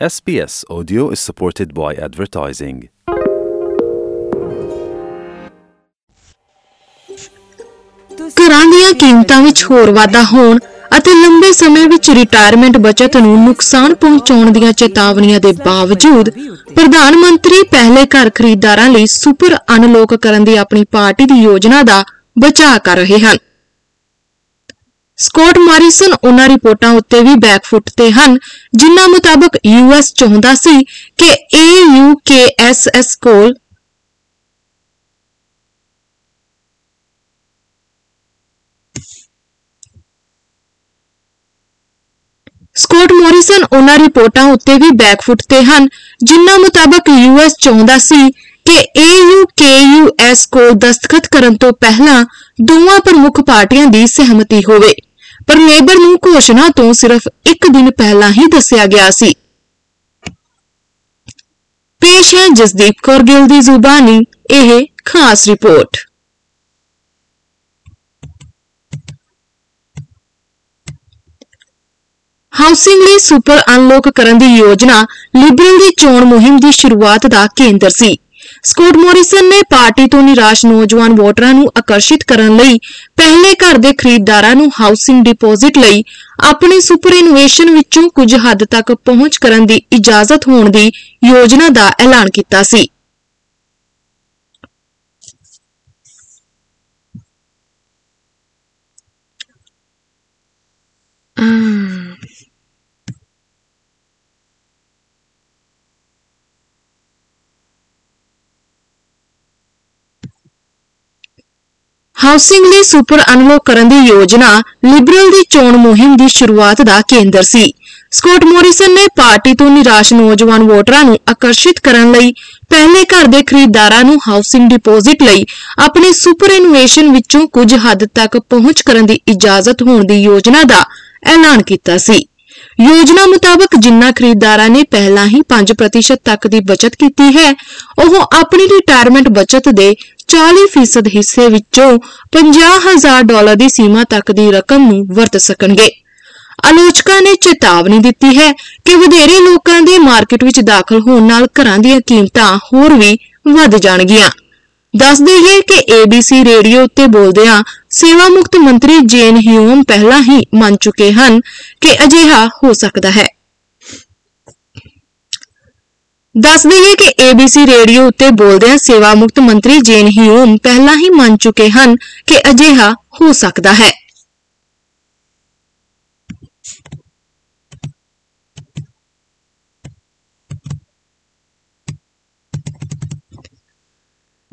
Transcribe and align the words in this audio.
SBS 0.00 0.64
Audio 0.68 1.10
is 1.10 1.20
supported 1.20 1.72
by 1.72 1.94
advertising. 1.96 2.78
ਘਰਾਂ 8.38 8.64
ਦੀਆਂ 8.66 8.92
ਕੀਮਤਾਂ 8.94 9.40
ਵਿੱਚ 9.42 9.64
ਹੋਰ 9.64 9.90
ਵਾਧਾ 9.92 10.22
ਹੋਣ 10.24 10.58
ਅਤੇ 10.96 11.14
ਲੰਬੇ 11.14 11.52
ਸਮੇਂ 11.52 11.86
ਵਿੱਚ 11.88 12.10
ਰਿਟਾਇਰਮੈਂਟ 12.10 12.76
ਬਚਤ 12.78 13.16
ਨੂੰ 13.16 13.38
ਨੁਕਸਾਨ 13.44 13.94
ਪਹੁੰਚਾਉਣ 13.94 14.50
ਦੀਆਂ 14.52 14.72
ਚੇਤਾਵਨੀਆਂ 14.72 15.40
ਦੇ 15.40 15.52
ਬਾਵਜੂਦ 15.64 16.30
ਪ੍ਰਧਾਨ 16.74 17.16
ਮੰਤਰੀ 17.18 17.62
ਪਹਿਲੇ 17.70 18.04
ਘਰ 18.16 18.30
ਖਰੀਦਦਾਰਾਂ 18.34 18.88
ਲਈ 18.88 19.06
ਸੁਪਰ 19.06 19.56
ਅਨਲੋਕ 19.76 20.14
ਕਰਨ 20.16 20.44
ਦੀ 20.44 20.56
ਆਪਣੀ 20.56 20.84
ਪਾਰਟੀ 20.92 21.24
ਦੀ 21.26 21.40
ਯੋਜਨਾ 21.42 21.82
ਦਾ 21.84 22.02
ਬਚਾਅ 22.38 22.78
ਕਰ 22.84 22.96
ਰਹੇ 22.96 23.18
ਹਨ 23.18 23.36
ਸਕੋਟ 25.18 25.58
ਮਾਰਿਸਨ 25.58 26.14
ਉਹਨਾਂ 26.24 26.48
ਰਿਪੋਰਟਾਂ 26.48 26.90
ਉੱਤੇ 26.90 27.20
ਵੀ 27.22 27.34
ਬੈਕਫੁੱਟ 27.34 27.90
ਤੇ 27.96 28.10
ਹਨ, 28.12 28.38
ਜਿਨ੍ਹਾਂ 28.76 29.08
ਮੁਤਾਬਕ 29.08 29.58
ਯੂਐਸ 29.66 30.12
ਚਾਹੁੰਦਾ 30.14 30.54
ਸੀ 30.54 30.80
ਕਿ 31.18 31.34
AUKSS 31.56 33.16
ਕੋਲ 33.20 33.54
ਸਕਾਟ 42.76 43.12
ਮੋਰਿਸਨ 43.12 43.64
ਉਹਨਾਂ 43.72 43.98
ਰਿਪੋਰਟਾਂ 43.98 44.44
ਉੱਤੇ 44.44 44.74
ਵੀ 44.74 44.90
ਬੈਕਫੁੱਟ 44.90 45.42
ਤੇ 45.48 45.62
ਹਨ, 45.64 45.86
ਜਿਨ੍ਹਾਂ 46.24 46.58
ਮੁਤਾਬਕ 46.58 47.08
ਯੂਐਸ 47.08 47.52
ਚਾਹੁੰਦਾ 47.60 47.98
ਸੀ 47.98 48.28
ਕਿ 48.66 48.76
AUKUS 49.00 50.46
ਕੋਲ 50.50 50.70
ਦਸਤਖਤ 50.78 51.26
ਕਰਨ 51.26 51.56
ਤੋਂ 51.56 51.72
ਪਹਿਲਾਂ 51.72 52.24
ਦੋਵਾਂ 52.62 52.98
ਪ੍ਰਮੁੱਖ 53.00 53.40
ਪਾਰਟੀਆਂ 53.40 53.86
ਦੀ 53.86 54.06
ਸਹਿਮਤੀ 54.06 54.60
ਹੋਵੇ, 54.60 54.92
ਪਰ 55.46 55.56
ਲੇਬਰ 55.56 55.98
ਨੂੰ 55.98 56.16
ਘੋਸ਼ਣਾ 56.26 56.68
ਤੋਂ 56.76 56.92
ਸਿਰਫ 56.92 57.28
ਇੱਕ 57.46 57.66
ਦਿਨ 57.68 57.90
ਪਹਿਲਾਂ 57.90 58.30
ਹੀ 58.30 58.46
ਦੱਸਿਆ 58.46 58.86
ਗਿਆ 58.86 59.10
ਸੀ। 59.10 59.32
ਪੇਸ਼ 62.02 62.34
ਹੈ 62.34 62.48
ਜਸਦੀਪ 62.54 62.94
ਕੌਰ 63.02 63.22
ਗਿੱਲ 63.22 63.46
ਦੀ 63.46 63.60
ਜ਼ੁਬਾਨੀ, 63.60 64.18
ਇਹ 64.50 64.86
ਖਾਸ 65.04 65.46
ਰਿਪੋਰਟ। 65.48 65.96
ਹਾਊਸਿੰਗ 72.52 73.02
ਲਈ 73.02 73.18
ਸੁਪਰ 73.18 73.60
ਅਨਲੋਕ 73.74 74.08
ਕਰਨ 74.08 74.38
ਦੀ 74.38 74.46
ਯੋਜਨਾ 74.46 75.00
ਲਿਬਰਲ 75.36 75.78
ਦੀ 75.78 75.90
ਚੋਣ 76.00 76.24
ਮੁਹਿੰਮ 76.24 76.58
ਦੀ 76.60 76.70
ਸ਼ੁਰੂਆਤ 76.72 77.26
ਦਾ 77.26 77.46
ਕੇਂਦਰ 77.56 77.90
ਸੀ। 77.90 78.16
ਸਕਾਟ 78.64 78.96
ਮੋਰਿਸਨ 78.96 79.48
ਨੇ 79.48 79.60
ਪਾਰਟੀ 79.70 80.06
ਤੋਂ 80.06 80.22
ਨਿਰਾਸ਼ 80.22 80.64
ਨੌਜਵਾਨ 80.66 81.14
ਵੋਟਰਾਂ 81.14 81.52
ਨੂੰ 81.54 81.66
ਆਕਰਸ਼ਿਤ 81.78 82.22
ਕਰਨ 82.24 82.56
ਲਈ 82.56 82.78
ਪਹਿਲੇ 83.16 83.52
ਘਰ 83.54 83.78
ਦੇ 83.78 83.92
ਖਰੀਦਦਾਰਾਂ 83.92 84.54
ਨੂੰ 84.54 84.70
ਹਾਊਸਿੰਗ 84.80 85.24
ਡਿਪੋਜ਼ਿਟ 85.24 85.78
ਲਈ 85.78 86.02
ਆਪਣੇ 86.44 86.80
ਸੁਪਰ 86.80 87.12
ਇਨੋਵੇਸ਼ਨ 87.12 87.74
ਵਿੱਚੋਂ 87.74 88.08
ਕੁਝ 88.10 88.34
ਹੱਦ 88.46 88.64
ਤੱਕ 88.70 88.92
ਪਹੁੰਚ 89.04 89.36
ਕਰਨ 89.38 89.66
ਦੀ 89.66 89.80
ਇਜਾਜ਼ਤ 89.92 90.48
ਹੋਣ 90.48 90.70
ਦੀ 90.70 90.90
ਯੋਜਨਾ 91.24 91.68
ਦਾ 91.70 91.90
ਐਲਾਨ 92.00 92.30
ਕੀਤਾ 92.30 92.62
ਸੀ। 92.62 92.86
ਹਾਊਸਿੰਗ 112.24 112.66
ਲਈ 112.66 112.82
ਸੁਪਰ 112.82 113.20
ਅਨਲੋਕ 113.32 113.64
ਕਰਨ 113.64 113.88
ਦੀ 113.88 113.96
ਯੋਜਨਾ 113.98 114.48
ਲਿਬਰਲ 114.84 115.30
ਦੀ 115.30 115.42
ਚੋਣ 115.50 115.76
ਮੁਹਿੰਮ 115.76 116.16
ਦੀ 116.16 116.28
ਸ਼ੁਰੂਆਤ 116.28 116.80
ਦਾ 116.82 117.00
ਕੇਂਦਰ 117.08 117.42
ਸੀ। 117.42 117.72
ਸਕਾਟ 118.10 118.44
ਮੋਰਿਸਨ 118.44 118.94
ਨੇ 118.94 119.06
ਪਾਰਟੀ 119.16 119.52
ਤੋਂ 119.54 119.68
ਨਿਰਾਸ਼ 119.70 120.12
ਨੌਜਵਾਨ 120.14 120.62
ਵੋਟਰਾਂ 120.62 121.02
ਨੂੰ 121.04 121.18
ਆਕਰਸ਼ਿਤ 121.30 121.80
ਕਰਨ 121.80 122.12
ਲਈ 122.12 122.32
ਪਹਿਲੇ 122.70 123.04
ਘਰ 123.04 123.26
ਦੇ 123.26 123.42
ਖਰੀਦਦਾਰਾਂ 123.42 124.02
ਨੂੰ 124.04 124.18
ਹਾਊਸਿੰਗ 124.28 124.68
ਡਿਪੋਜ਼ਿਟ 124.70 125.22
ਲਈ 125.22 125.44
ਆਪਣੇ 125.78 126.12
ਸੁਪਰ 126.12 126.50
ਇਨੋਵੇਸ਼ਨ 126.50 127.12
ਵਿੱਚੋਂ 127.12 127.46
ਕੁਝ 127.48 127.74
ਹੱਦ 127.74 128.04
ਤੱਕ 128.14 128.38
ਪਹੁੰਚ 128.38 128.82
ਕਰਨ 128.82 129.06
ਦੀ 129.06 129.20
ਇਜਾਜ਼ਤ 129.28 129.82
ਹੋਣ 129.82 130.04
ਦੀ 130.04 130.22
ਯੋਜਨਾ 130.22 130.62
ਦਾ 130.62 130.84
ਐਲਾਨ 131.26 131.62
ਕੀਤਾ 131.62 131.98
ਸੀ। 131.98 132.24
ਯੋਜਨਾ 132.80 133.26
ਮੁਤਾਬਕ 133.26 133.76
ਜਿਨ੍ਹਾਂ 133.78 134.12
ਖਰੀਦਦਾਰਾਂ 134.12 134.68
ਨੇ 134.68 134.82
ਪਹਿਲਾਂ 134.82 135.26
ਹੀ 135.26 135.40
5% 135.48 136.16
ਤੱਕ 136.24 136.46
ਦੀ 136.46 136.60
ਬਚਤ 136.60 136.94
ਕੀਤੀ 136.94 137.36
ਹੈ, 137.36 137.50
ਉਹ 137.98 138.16
ਆਪਣੀ 138.38 138.64
ਰਿਟਾਇਰਮੈਂਟ 138.64 139.28
ਬਚਤ 139.28 139.68
ਦੇ 139.68 139.94
40% 140.28 141.08
ਹਿੱਸੇ 141.16 141.48
ਵਿੱਚੋਂ 141.48 141.98
50000 142.32 143.22
ਡਾਲਰ 143.22 143.54
ਦੀ 143.54 143.68
ਸੀਮਾ 143.68 144.04
ਤੱਕ 144.04 144.32
ਦੀ 144.32 144.50
ਰਕਮ 144.52 144.90
ਨੂੰ 144.92 145.06
ਵਰਤ 145.14 145.36
ਸਕਣਗੇ। 145.36 145.88
ਆਲੋਚਕਾਂ 146.66 147.22
ਨੇ 147.22 147.34
ਚੇਤਾਵਨੀ 147.34 147.98
ਦਿੱਤੀ 147.98 148.38
ਹੈ 148.38 148.52
ਕਿ 148.84 148.94
ਵਧੇਰੇ 148.94 149.40
ਲੋਕਾਂ 149.40 149.82
ਦੇ 149.82 149.98
ਮਾਰਕੀਟ 149.98 150.44
ਵਿੱਚ 150.44 150.60
ਦਾਖਲ 150.60 151.00
ਹੋਣ 151.00 151.22
ਨਾਲ 151.22 151.46
ਘਰਾਂ 151.46 151.78
ਦੀਆਂ 151.78 152.00
ਕੀਮਤਾਂ 152.06 152.56
ਹੋਰ 152.56 152.94
ਵੀ 152.94 153.18
ਵੱਧ 153.48 153.76
ਜਾਣਗੀਆਂ। 153.76 154.30
ਦੱਸ 154.96 155.22
ਦਈਏ 155.22 155.60
ਕਿ 155.60 156.02
ABC 156.02 156.44
ਰੇਡੀਓ 156.44 156.84
ਉੱਤੇ 156.84 157.06
ਬੋਲਦਿਆਂ 157.06 157.62
ਸੇਵਾ 157.94 158.28
ਮੁਕਤ 158.28 158.56
ਮੰਤਰੀ 158.56 158.98
ਜੇਨ 159.00 159.36
ਹਿਊਮ 159.36 159.82
ਪਹਿਲਾਂ 159.82 160.20
ਹੀ 160.22 160.46
ਮੰਨ 160.54 160.76
ਚੁੱਕੇ 160.76 161.12
ਹਨ 161.12 161.40
ਕਿ 161.80 162.04
ਅਜਿਹਾ 162.04 162.46
ਹੋ 162.46 162.72
ਸਕਦਾ 162.72 163.10
ਹੈ। 163.10 163.28
ਦੱਸ 166.36 166.66
ਦਈਏ 166.66 166.94
ਕਿ 166.94 167.12
ABC 167.24 167.66
ਰੇਡੀਓ 167.66 168.06
ਉੱਤੇ 168.06 168.30
ਬੋਲਦਿਆਂ 168.30 168.76
ਸੇਵਾ 168.78 169.14
ਮੁਕਤ 169.14 169.40
ਮੰਤਰੀ 169.40 169.80
ਜੇਨ 169.80 170.06
ਹਿਊਮ 170.06 170.56
ਪਹਿਲਾਂ 170.56 170.96
ਹੀ 170.96 171.10
ਮੰਨ 171.10 171.36
ਚੁੱਕੇ 171.36 171.70
ਹਨ 171.70 171.96
ਕਿ 171.96 172.40
ਅਜਿਹਾ 172.50 172.92
ਹੋ 172.92 173.32
ਸਕਦਾ 173.32 173.72
ਹੈ। 173.72 174.03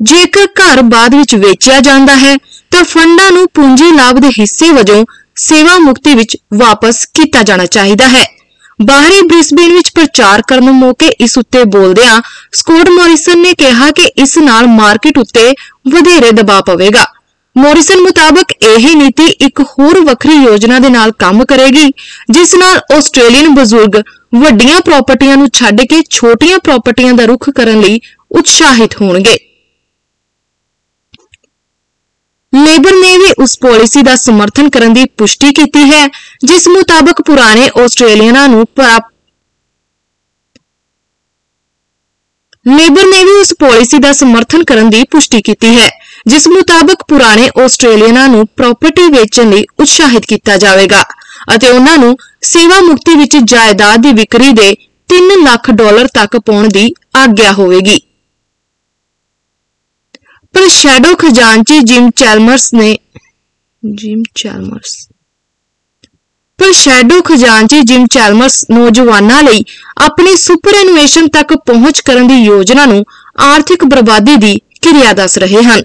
ਜੇਕਰ 0.02 0.46
ਘਰ 0.60 0.82
ਬਾਅਦ 0.82 1.14
ਵਿੱਚ 1.14 1.34
ਵੇਚਿਆ 1.34 1.80
ਜਾਂਦਾ 1.80 2.16
ਹੈ, 2.16 2.36
ਤਾਂ 2.70 2.84
ਫੰਡਾਂ 2.84 3.30
ਨੂੰ 3.32 3.46
ਪੂੰਜੀ 3.54 3.90
ਲਾਭ 3.90 4.18
ਦੇ 4.18 4.28
ਹਿੱਸੇ 4.28 4.70
ਵਜੋਂ 4.70 5.04
ਸੇਵਾ 5.36 5.78
ਮੁਕਤੀ 5.78 6.14
ਵਿੱਚ 6.14 6.36
ਵਾਪਸ 6.54 7.04
ਕੀਤਾ 7.14 7.42
ਜਾਣਾ 7.42 7.66
ਚਾਹੀਦਾ 7.66 8.08
ਹੈ। 8.08 8.24
ਬਾਹਰੀ 8.82 9.20
ਬ੍ਰਿਸਬੇਨ 9.22 9.72
ਵਿੱਚ 9.72 9.90
ਪ੍ਰਚਾਰ 9.90 10.42
ਕਰਨ 10.42 10.70
ਮੌਕੇ 10.70 11.06
ਇਸ 11.06 11.38
ਉੱਤੇ 11.38 11.64
ਬੋਲਦਿਆਂ 11.64 12.20
ਸਕੋਟ 12.52 12.88
ਮੋਰਿਸਨ 12.88 13.38
ਨੇ 13.38 13.52
ਕਿਹਾ 13.54 13.90
ਕਿ 13.90 14.02
ਇਸ 14.02 14.36
ਨਾਲ 14.38 14.66
ਮਾਰਕੀਟ 14.66 15.18
ਉੱਤੇ 15.18 15.52
ਵਧੇਰੇ 15.88 16.32
ਦਬਾਅ 16.32 16.62
ਪਵੇਗਾ। 16.62 17.04
ਮੋਰਿਸਨ 17.56 18.00
ਮੁਤਾਬਕ 18.00 18.52
ਇਹ 18.62 18.96
ਨੀਤੀ 18.96 19.26
ਇੱਕ 19.26 19.60
ਹੋਰ 19.60 20.00
ਵੱਖਰੀ 20.00 20.34
ਯੋਜਨਾ 20.34 20.78
ਦੇ 20.78 20.88
ਨਾਲ 20.88 21.12
ਕੰਮ 21.12 21.44
ਕਰੇਗੀ, 21.44 21.88
ਜਿਸ 22.30 22.54
ਨਾਲ 22.54 22.80
ਆਸਟ੍ਰੇਲੀਅਨ 22.96 23.54
ਬਜ਼ੁਰਗ 23.54 24.02
ਵੱਡੀਆਂ 24.34 24.80
ਪ੍ਰਾਪਰਟੀਆਂ 24.80 25.36
ਨੂੰ 25.36 25.48
ਛੱਡ 25.54 25.80
ਕੇ 25.80 26.02
ਛੋਟੀਆਂ 26.10 26.58
ਪ੍ਰਾਪਰਟੀਆਂ 26.58 27.12
ਦਾ 27.12 27.24
ਰੁਖ 27.24 27.50
ਕਰਨ 27.50 27.80
ਲਈ 27.80 28.00
ਉਤਸ਼ਾਹਿਤ 28.30 29.00
ਹੋਣਗੇ। 29.02 29.36
ਲੇਬਰ 32.52 32.94
ਨੇ 32.94 33.16
ਵੀ 33.18 33.32
ਉਸ 33.42 33.56
ਪਾਲਿਸੀ 33.58 34.02
ਦਾ 34.02 34.14
ਸਮਰਥਨ 34.16 34.68
ਕਰਨ 34.70 34.92
ਦੀ 34.94 35.04
ਪੁਸ਼ਟੀ 35.18 35.52
ਕੀਤੀ 35.52 35.90
ਹੈ, 35.90 36.06
ਜਿਸ 36.44 36.66
ਮੁਤਾਬਕ 36.68 37.22
ਪੁਰਾਣੇ 37.26 37.68
ਆਸਟ੍ਰੇਲੀਅਨਾਂ 37.82 38.48
ਨੂੰ 38.48 38.66
ਪ੍ਰਾਪ 38.76 39.10
ਲੇਬਰ 42.66 43.04
ਨੇ 43.04 43.22
ਵੀ 43.24 43.30
ਉਸ 43.40 43.52
ਪਾਲਿਸੀ 43.60 43.98
ਦਾ 43.98 44.12
ਸਮਰਥਨ 44.12 44.64
ਕਰਨ 44.64 44.90
ਦੀ 44.90 45.02
ਪੁਸ਼ਟੀ 45.10 45.40
ਕੀਤੀ 45.42 45.76
ਹੈ, 45.78 45.88
ਜਿਸ 46.26 46.46
ਮੁਤਾਬਕ 46.48 47.02
ਪੁਰਾਣੇ 47.08 47.48
ਆਸਟ੍ਰੇਲੀਅਨਾਂ 47.64 48.28
ਨੂੰ 48.28 48.46
ਪ੍ਰਾਪਰਟੀ 48.56 49.08
ਵੇਚਣ 49.12 49.50
ਲਈ 49.50 49.64
ਉਤਸ਼ਾਹਿਤ 49.80 50.26
ਕੀਤਾ 50.26 50.56
ਜਾਵੇਗਾ 50.56 51.02
ਅਤੇ 51.54 51.70
ਉਹਨਾਂ 51.70 51.96
ਨੂੰ 51.98 52.16
ਸੇਵਾ 52.42 52.80
ਮੁਕਤੀ 52.80 53.14
ਵਿੱਚ 53.14 53.36
ਜਾਇਦਾਦ 53.44 54.02
ਦੀ 54.02 54.12
ਵਿਕਰੀ 54.12 54.52
ਦੇ 54.52 54.74
3 55.08 55.36
ਲੱਖ 55.44 55.70
ਡਾਲਰ 55.70 56.06
ਤੱਕ 56.14 56.36
ਪਾਉਣ 56.38 56.68
ਦੀ 56.68 56.88
ਆਗਿਆ 57.16 57.52
ਹੋਵੇਗੀ। 57.52 58.00
ਪਰ 60.54 60.68
ਸ਼ੈਡੋ 60.68 61.14
ਖਜ਼ਾਨਚੀ 61.16 61.78
ਜਿਮ 61.80 62.10
ਚੈਲਮਰਸ 62.16 62.72
ਨੇ 62.74 62.96
ਜਿਮ 63.82 64.22
ਚੈਲਮਰਸ। 64.34 64.96
ਪਰ 66.58 66.72
ਸ਼ੈਡੋ 66.72 67.20
ਖਜ਼ਾਨਚੀ 67.22 67.80
ਜਿਮ 67.82 68.06
ਚੈਲਮਰਸ 68.06 68.64
ਨੌਜਵਾਨਾਂ 68.70 69.42
ਲਈ 69.42 69.62
ਆਪਣੀ 70.02 70.36
ਸੁਪਰ 70.36 70.74
ਇਨੋਵੇਸ਼ਨ 70.80 71.28
ਤੱਕ 71.28 71.54
ਪਹੁੰਚ 71.66 72.00
ਕਰਨ 72.00 72.26
ਦੀ 72.28 72.34
ਯੋਜਨਾ 72.34 72.84
ਨੂੰ 72.86 73.04
ਆਰਥਿਕ 73.40 73.84
ਬਰਬਾਦੀ 73.84 74.36
ਦੀ 74.36 74.58
ਕਿਰਿਆ 74.82 75.12
ਦੱਸ 75.12 75.38
ਰਹੇ 75.38 75.62
ਹਨ। 75.62 75.82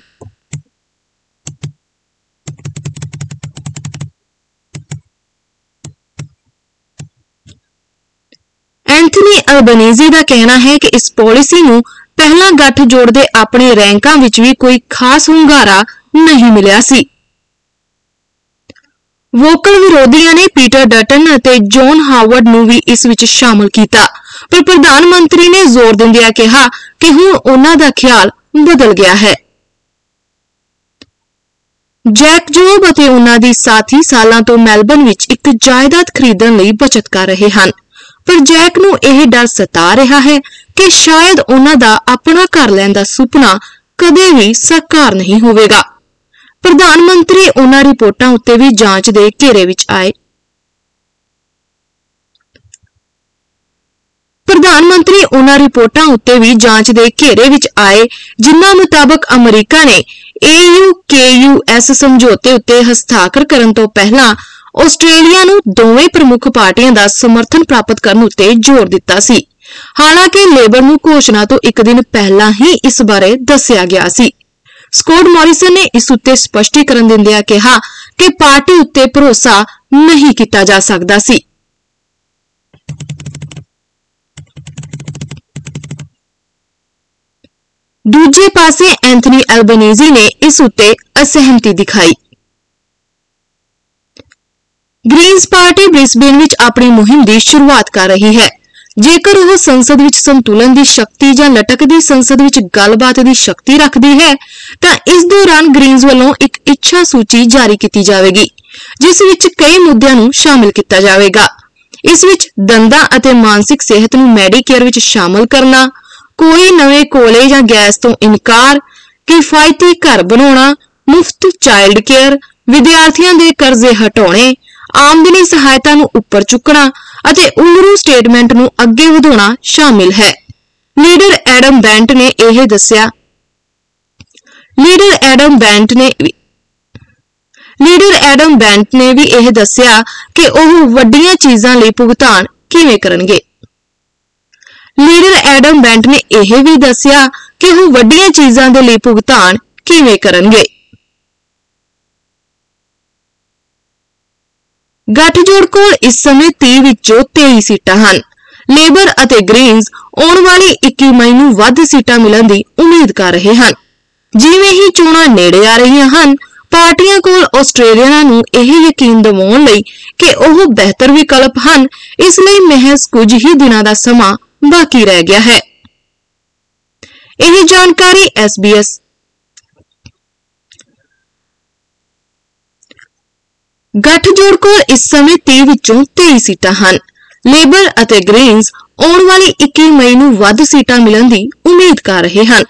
ਐਂਥਨੀ 8.87 9.39
ਅਲਬਨੀਜ਼ੀ 9.51 10.07
ਦਾ 10.09 10.21
ਕਹਿਣਾ 10.21 10.57
ਹੈ 10.59 10.77
ਕਿ 10.77 10.87
ਇਸ 10.93 11.11
ਪਾਲਿਸੀ 11.13 11.61
ਨੂੰ 11.61 11.81
ਪਹਿਲਾਂ 12.17 12.51
ਗੱਠ 12.51 12.81
ਜੋੜਦੇ 12.81 13.25
ਆਪਣੇ 13.35 13.75
ਰੈਂਕਾਂ 13.75 14.17
ਵਿੱਚ 14.17 14.39
ਵੀ 14.41 14.53
ਕੋਈ 14.53 14.79
ਖਾਸ 14.89 15.29
ਹੁੰਗਾਰਾ 15.29 15.83
ਨਹੀਂ 16.15 16.51
ਮਿਲਿਆ 16.51 16.79
ਸੀ। 16.81 17.05
ਵੋਕਲ 19.33 19.79
ਵਿਰੋਧੀਆਂ 19.79 20.33
ਨੇ 20.33 20.45
ਪੀਟਰ 20.55 20.85
ਡਟਨ 20.85 21.35
ਅਤੇ 21.35 21.57
ਜੌਨ 21.67 22.01
ਹਾਵਰਡ 22.01 22.47
ਨੂੰ 22.47 22.65
ਵੀ 22.67 22.79
ਇਸ 22.87 23.05
ਵਿੱਚ 23.05 23.25
ਸ਼ਾਮਲ 23.25 23.69
ਕੀਤਾ। 23.69 24.05
ਪਰ 24.51 24.63
ਪ੍ਰਧਾਨ 24.63 25.05
ਮੰਤਰੀ 25.05 25.47
ਨੇ 25.47 25.65
ਜ਼ੋਰ 25.65 25.95
ਦਿੰਦਿਆਂ 25.95 26.31
ਕਿਹਾ 26.31 26.67
ਕਿ 26.99 27.11
ਹੁਣ 27.11 27.35
ਉਹਨਾਂ 27.35 27.75
ਦਾ 27.75 27.89
ਖਿਆਲ 27.95 28.31
ਬਦਲ 28.57 28.93
ਗਿਆ 28.93 29.15
ਹੈ। 29.15 29.33
ਜੈਕ 32.05 32.51
ਜੋਬ 32.51 32.89
ਅਤੇ 32.89 33.07
ਉਹਨਾਂ 33.07 33.37
ਦੀ 33.39 33.53
ਸਾਥੀ 33.53 34.01
ਸਾਲਾਂ 34.01 34.41
ਤੋਂ 34.41 34.57
ਮੈਲਬਨ 34.57 35.03
ਵਿੱਚ 35.03 35.27
ਇੱਕ 35.29 35.49
ਜਾਇਦਾਦ 35.63 36.05
ਖਰੀਦਣ 36.15 36.57
ਲਈ 36.57 36.71
ਬਚਤ 36.71 37.07
ਕਰ 37.07 37.27
ਰਹੇ 37.27 37.49
ਹਨ। 37.49 37.71
ਪਰ 38.25 38.39
ਜੈਕ 38.43 38.77
ਨੂੰ 38.79 38.97
ਇਹ 39.03 39.25
ਡਰ 39.25 39.45
ਸਤਾ 39.45 39.95
ਰਿਹਾ 39.95 40.19
ਹੈ 40.19 40.39
ਕਿ 40.77 40.89
ਸ਼ਾਇਦ 40.89 41.39
ਉਹਨਾਂ 41.39 41.75
ਦਾ 41.75 41.99
ਆਪਣਾ 42.07 42.45
ਘਰ 42.45 42.69
ਲੈਣ 42.69 42.93
ਦਾ 42.93 43.03
ਸੁਪਨਾ 43.03 43.57
ਕਦੇ 43.97 44.31
ਵੀ 44.31 44.53
ਸਾਕਾਰ 44.53 45.15
ਨਹੀਂ 45.15 45.39
ਹੋਵੇਗਾ। 45.41 45.81
ਪ੍ਰਧਾਨ 46.63 47.01
ਮੰਤਰੀ 47.01 47.49
ਉਹਨਾਂ 47.49 47.83
ਰਿਪੋਰਟਾਂ 47.83 48.27
ਉੱਤੇ 48.27 48.57
ਵੀ 48.57 48.69
ਜਾਂਚ 48.69 49.09
ਦੇ 49.09 49.29
ਘੇਰੇ 49.43 49.65
ਵਿੱਚ 49.65 49.85
ਆਏ। 49.91 50.11
ਪ੍ਰਧਾਨ 54.47 54.83
ਮੰਤਰੀ 54.83 55.23
ਉਹਨਾਂ 55.23 55.57
ਰਿਪੋਰਟਾਂ 55.59 56.03
ਉੱਤੇ 56.03 56.39
ਵੀ 56.39 56.53
ਜਾਂਚ 56.53 56.91
ਦੇ 56.91 57.09
ਘੇਰੇ 57.21 57.49
ਵਿੱਚ 57.49 57.67
ਆਏ, 57.77 58.05
ਜਿਨ੍ਹਾਂ 58.39 58.75
ਮੁਤਾਬਕ 58.75 59.25
ਅਮਰੀਕਾ 59.35 59.83
ਨੇ 59.83 60.03
AU-KUS 60.45 61.93
ਸਮਝੌਤੇ 61.93 62.53
ਉੱਤੇ 62.53 62.83
ਹਸਤਾਖਰ 62.83 63.45
ਕਰਨ 63.45 63.73
ਤੋਂ 63.73 63.87
ਪਹਿਲਾਂ 63.87 64.35
ਆਸਟ੍ਰੇਲੀਆ 64.85 65.43
ਨੂੰ 65.43 65.59
ਦੋਵੇਂ 65.69 66.07
ਪ੍ਰਮੁੱਖ 66.13 66.47
ਪਾਰਟੀਆਂ 66.47 66.91
ਦਾ 66.91 67.07
ਸਮਰਥਨ 67.07 67.63
ਪ੍ਰਾਪਤ 67.63 67.99
ਕਰਨ 67.99 68.23
ਉੱਤੇ 68.23 68.53
ਜ਼ੋਰ 68.53 68.87
ਦਿੱਤਾ 68.87 69.19
ਸੀ। 69.19 69.45
ਹਾਲਾਂਕਿ 69.99 70.45
ਲੇਬਰ 70.51 70.81
ਨੂੰ 70.81 70.97
ਘੋਸ਼ਣਾ 71.07 71.45
ਤੋਂ 71.45 71.57
ਇੱਕ 71.63 71.81
ਦਿਨ 71.81 72.01
ਪਹਿਲਾਂ 72.11 72.51
ਹੀ 72.51 72.73
ਇਸ 72.85 73.01
ਬਾਰੇ 73.01 73.35
ਦੱਸਿਆ 73.43 73.85
ਗਿਆ 73.85 74.07
ਸੀ 74.09 74.29
ਸਕੋਟ 74.93 75.27
ਮੌਰਿਸਨ 75.27 75.73
ਨੇ 75.73 75.83
ਇਸ 75.95 76.11
ਉੱਤੇ 76.11 76.35
ਸਪਸ਼ਟੀਕਰਨ 76.35 77.07
ਦਿੰਦਿਆਂ 77.07 77.41
ਕਿਹਾ 77.47 77.77
ਕਿ 78.17 78.29
ਪਾਰਟੀ 78.39 78.79
ਉੱਤੇ 78.79 79.05
ਭਰੋਸਾ 79.05 79.63
ਨਹੀਂ 79.95 80.33
ਕੀਤਾ 80.33 80.63
ਜਾ 80.63 80.79
ਸਕਦਾ 80.79 81.17
ਸੀ 81.19 81.39
ਦੂਜੇ 88.05 88.47
ਪਾਸੇ 88.49 88.85
ਐਂਥਨੀ 89.05 89.41
ਐਲਬਨੀਜ਼ੀ 89.49 90.09
ਨੇ 90.09 90.27
ਇਸ 90.41 90.59
ਉੱਤੇ 90.61 90.93
ਅਸਹਿਮਤੀ 91.21 91.73
ਦਿਖਾਈ 91.73 92.13
ਗ੍ਰੀਨਸ 95.05 95.47
ਪਾਰਟੀ 95.47 95.87
ਬ੍ਰਿਸਬੇਨ 95.87 96.37
ਵਿੱਚ 96.37 96.55
ਆਪਣੀ 96.59 96.89
ਮੁਹਿੰਮ 96.89 97.25
ਦੀ 97.25 97.39
ਸ਼ੁਰੂਆਤ 97.39 97.89
ਕਰ 97.89 98.07
ਰਹੀ 98.07 98.37
ਹੈ 98.37 98.47
ਜੇਕਰ 98.97 99.37
ਉਹ 99.37 99.55
ਸੰਸਦ 99.57 100.01
ਵਿੱਚ 100.01 100.15
ਸੰਤੁਲਨ 100.15 100.73
ਦੀ 100.73 100.83
ਸ਼ਕਤੀ 100.85 101.31
ਜਾਂ 101.33 101.49
ਲਟਕਦੀ 101.49 101.99
ਸੰਸਦ 102.01 102.41
ਵਿੱਚ 102.41 102.59
ਗੱਲਬਾਤ 102.75 103.19
ਦੀ 103.19 103.33
ਸ਼ਕਤੀ 103.33 103.77
ਰੱਖਦੀ 103.77 104.13
ਹੈ, 104.19 104.33
ਤਾਂ 104.81 104.95
ਇਸ 105.07 105.25
ਦੌਰਾਨ 105.25 105.67
ਗ੍ਰੀਨਸ 105.73 106.05
ਵੱਲੋਂ 106.05 106.33
ਇੱਕ 106.41 106.57
ਇੱਛਾ 106.67 107.03
ਸੂਚੀ 107.03 107.43
ਜਾਰੀ 107.45 107.77
ਕੀਤੀ 107.77 108.03
ਜਾਵੇਗੀ, 108.03 108.49
ਜਿਸ 109.01 109.21
ਵਿੱਚ 109.21 109.47
ਕਈ 109.57 109.77
ਮੁੱਦਿਆਂ 109.77 110.15
ਨੂੰ 110.15 110.31
ਸ਼ਾਮਿਲ 110.33 110.71
ਕੀਤਾ 110.71 111.01
ਜਾਵੇਗਾ। 111.01 111.47
ਇਸ 112.03 112.23
ਵਿੱਚ 112.25 112.47
ਦੰਦਾਂ 112.61 113.05
ਅਤੇ 113.17 113.33
ਮਾਨਸਿਕ 113.33 113.81
ਸਿਹਤ 113.81 114.15
ਨੂੰ 114.15 114.29
ਮੈਡੀਕੇਅਰ 114.29 114.83
ਵਿੱਚ 114.83 114.99
ਸ਼ਾਮਲ 114.99 115.45
ਕਰਨਾ 115.45 115.87
ਕੋਈ 116.39 116.69
ਨਵੇਂ 116.71 117.05
ਕੋਲੇ 117.05 117.45
ਜਾਂ 117.47 117.61
ਗੈਸ 117.71 117.97
ਤੋਂ 117.97 118.13
ਇਨਕਾਰ, 118.21 118.79
ਕਿਫਾਇਤੀ 119.27 119.93
ਘਰ 119.99 120.23
ਬਣਾਉਣਾ, 120.23 120.73
ਮੁਫਤ 121.07 121.47
ਚਾਈਲਡ 121.61 121.99
ਕੇਅਰ 121.99 122.37
ਵਿਦਿਆਰਥੀਆਂ 122.69 123.33
ਦੇ 123.33 123.51
ਕਰਜ਼ੇ 123.57 123.93
ਹਟਾਉਣੇ 123.95 124.53
ਆਮਦਨੀ 124.95 125.45
ਸਹਾਇਤਾ 125.45 125.95
ਨੂੰ 125.95 126.09
ਉੱਪਰ 126.15 126.43
ਚੁੱਕਣਾ 126.43 126.91
ਅਤੇ 127.31 127.49
ਉਮਰੂ 127.57 127.95
ਸਟੇਟਮੈਂਟ 127.95 128.53
ਨੂੰ 128.53 128.71
ਅੱਗੇ 128.83 129.07
ਵਧਾਉਣਾ 129.07 129.55
ਸ਼ਾਮਿਲ 129.61 130.11
ਹੈ। 130.11 130.45
ਲੀਡਰ 130.99 131.37
ਐਡਮ 131.47 131.81
ਬੈਂਟ 131.81 132.11
ਨੇ 132.11 132.27
ਇਹ 132.27 132.67
ਦੱਸਿਆ। 132.67 133.09
ਲੀਡਰ 134.79 135.17
ਐਡਮ 135.21 135.59
ਬੈਂਟ 135.59 135.93
ਨੇ 135.93 136.11
ਵੀ- 136.21 136.37
ਲੀਡਰ 137.87 138.13
ਐਡਮ 138.13 138.57
ਬੈਂਟ 138.57 138.87
ਨੇ 138.95 139.13
ਵੀ 139.13 139.23
ਇਹ 139.23 139.51
ਦੱਸਿਆ 139.51 140.01
ਕਿ 140.35 140.49
ਉਹ 140.49 140.89
ਵੱਡੀਆਂ 140.89 141.35
ਚੀਜ਼ਾਂ 141.35 141.75
ਲਈ 141.75 141.89
ਭੁਗਤਾਨ 141.89 142.45
ਕਿਵੇਂ 142.69 142.97
ਕਰਨਗੇ। 142.97 143.39
ਲੀਡਰ 144.99 145.33
ਐਡਮ 145.33 145.81
ਬੈਂਟ 145.81 146.07
ਨੇ 146.07 146.17
ਇਹ 146.31 146.63
ਵੀ 146.63 146.75
ਦੱਸਿਆ 146.75 147.27
ਕਿ 147.59 147.69
ਉਹ 147.69 147.91
ਵੱਡੀਆਂ 147.91 148.29
ਚੀਜ਼ਾਂ 148.29 148.69
ਦੇ 148.69 148.81
ਲਈ 148.81 148.97
ਭੁਗਤਾਨ 148.97 149.57
ਕਿਵੇਂ 149.85 150.17
ਕਰਨਗੇ। 150.17 150.63
ਗੱਠਜੋੜ 155.07 155.65
ਕੋਲ 155.65 155.95
ਇਸ 156.03 156.23
ਸਮੇਂ 156.23 156.49
30 156.59 156.79
ਵਿੱਚੋਂ 156.79 157.23
23 157.33 157.61
ਸੀਟਾਂ 157.61 157.95
ਹਨ। 157.95 158.17
ਲੇਬਰ 158.71 159.11
ਅਤੇ 159.23 159.39
ਗ੍ਰੀਨਸ 159.41 159.85
ਆਉਣ 160.19 160.41
ਵਾਲੀ 160.45 160.75
21 160.83 161.11
ਮਈ 161.11 161.31
ਨੂੰ 161.31 161.55
ਵੱਧ 161.55 161.75
ਸੀਟਾਂ 161.83 162.19
ਮਿਲਣ 162.19 162.43
ਦੀ 162.43 162.63
ਉਮੀਦ 162.79 163.11
ਕਰ 163.11 163.33
ਰਹੇ 163.33 163.55
ਹਨ। 163.55 163.73
ਜਿਵੇਂ 164.37 164.69
ਹੀ 164.69 164.89
ਚੋਣਾਂ 164.89 165.27
ਨੇੜੇ 165.27 165.67
ਆ 165.67 165.77
ਰਹੀਆਂ 165.77 166.07
ਹਨ, 166.07 166.35
ਪਾਰਟੀਆਂ 166.71 167.19
ਕੋਲ 167.19 167.47
ਆਸਟ੍ਰੇਲੀਅਨਾਂ 167.59 168.23
ਨੂੰ 168.23 168.43
ਇਹ 168.53 168.87
ਯਕੀਨ 168.87 169.21
ਦਿਵਾਉਣ 169.21 169.65
ਲਈ 169.65 169.81
ਕਿ 170.17 170.33
ਉਹ 170.33 170.65
ਬਿਹਤਰ 170.65 171.11
ਵਿਕਲਪ 171.11 171.51
ਹਨ, 171.67 171.87
ਇਸ 172.19 172.39
ਲਈ 172.39 172.59
ਮਹਿਜ਼ 172.59 173.09
ਕੁਝ 173.11 173.33
ਹੀ 173.33 173.53
ਦਿਨਾਂ 173.53 173.83
ਦਾ 173.83 173.93
ਸਮਾਂ 173.93 174.37
ਬਾਕੀ 174.69 175.05
ਰਹਿ 175.05 175.21
ਗਿਆ 175.21 175.39
ਹੈ। 175.39 175.59
ਇਹ 177.39 177.63
ਜਾਣਕਾਰੀ 177.63 178.29
SBS 178.45 179.06
ਗੱਠਜੋੜ 184.05 184.55
ਕੋਲ 184.55 184.81
ਇਸ 184.89 185.09
ਸਮੇਂ 185.09 185.37
30 185.45 185.61
ਵਿੱਚੋਂ 185.61 186.05
23 186.15 186.39
ਸੀਟਾਂ 186.39 186.73
ਹਨ। 186.73 186.97
ਲੇਬਰ 187.47 187.89
ਅਤੇ 188.03 188.19
ਗ੍ਰੀਨਸ 188.19 188.71
ਆਉਣ 189.03 189.23
ਵਾਲੀ 189.23 189.53
21 189.61 189.89
ਮਈ 189.91 190.15
ਨੂੰ 190.15 190.35
ਵੱਧ 190.37 190.63
ਸੀਟਾਂ 190.63 190.99
ਮਿਲਣ 190.99 191.29
ਦੀ 191.29 191.49
ਉਮੀਦ 191.65 191.99
ਕਰ 191.99 192.23
ਰਹੇ 192.23 192.45
ਹਨ। 192.45 192.63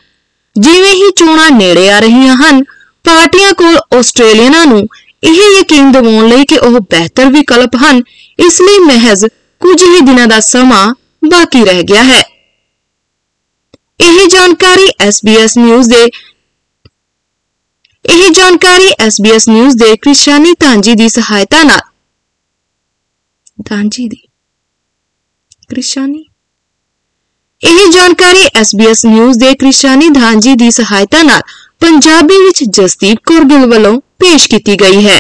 ਜਿਵੇਂ 0.60 0.94
ਹੀ 0.94 1.10
ਚੋਣਾਂ 1.18 1.52
ਨੇੜੇ 1.52 1.90
ਆ 1.92 2.00
ਰਹੀਆਂ 2.00 2.36
ਹਨ, 2.36 2.64
ਪਾਰਟੀਆਂ 3.04 3.54
ਕੋਲ 3.54 3.78
ਆਸਟ੍ਰੇਲੀਅਨਾਂ 3.98 4.66
ਨੂੰ 4.66 4.88
ਇਹ 5.24 5.60
ਯਕੀਨ 5.60 5.92
ਦਿਵਾਉਣ 5.92 6.28
ਲਈ 6.28 6.46
ਕਿ 6.46 6.58
ਉਹ 6.58 6.80
ਬਿਹਤਰ 6.80 7.26
ਵਿਕਲਪ 7.26 7.76
ਹਨ, 7.76 8.02
ਇਸ 8.40 8.62
ਲਈ 8.62 8.80
ਮਹਿਜ਼ 8.80 9.26
ਕੁਝ 9.60 9.84
ਹੀ 9.84 10.00
ਦਿਨਾਂ 10.00 10.28
ਦਾ 10.28 10.40
ਸਮਾਂ 10.40 10.94
ਬਾਕੀ 11.30 11.66
ਰਹਿ 11.66 11.84
ਗਿਆ 11.84 12.04
ਹੈ। 12.04 12.22
ਇਹ 14.00 14.28
ਜਾਣਕਾਰੀ 14.28 14.88
SBS 15.08 15.50
ਨਿਊਜ਼ 15.58 15.90
ਦੇ 15.90 16.08
ਇਹ 18.08 18.32
ਜਾਣਕਾਰੀ 18.32 18.90
SBS 18.90 19.42
ਨਿਊਜ਼ 19.50 19.76
ਦੇ 19.76 19.98
ਕ੍ਰਿਸ਼ਾਨੀ 19.98 20.54
ਤਾਂਜੀ 20.54 20.94
ਦੀ 20.94 21.10
ਸਹਾਇਤਾ 21.10 21.64
ਨਾਲ। 21.64 21.80
ਤਾਂਜੀ 23.70 24.08
ਦੀ। 24.08 24.28
ਕ੍ਰਿਸ਼ਾਨੀ। 25.70 26.26
ਇਹ 27.64 27.92
ਜਾਣਕਾਰੀ 27.92 28.46
SBS 28.62 29.10
ਨਿਊਜ਼ 29.10 29.40
ਦੇ 29.40 29.54
ਕ੍ਰਿਸ਼ਾਨੀ 29.54 30.10
ਧਾਂਜੀ 30.10 30.54
ਦੀ 30.54 30.72
ਸਹਾਇਤਾ 30.72 31.24
ਨਾਲ 31.24 31.42
ਪੰਜਾਬੀ 31.80 32.36
ਵਿੱਚ 32.36 32.64
ਜਸਦੀਪ 32.70 33.18
ਕੌਰ 33.26 33.44
ਗਿੱਲ 33.44 33.66
ਵੱਲੋਂ 33.66 34.00
ਪੇਸ਼ 34.00 34.50
ਕੀਤੀ 34.50 34.76
ਗਈ 34.76 35.08
ਹੈ। 35.08 35.20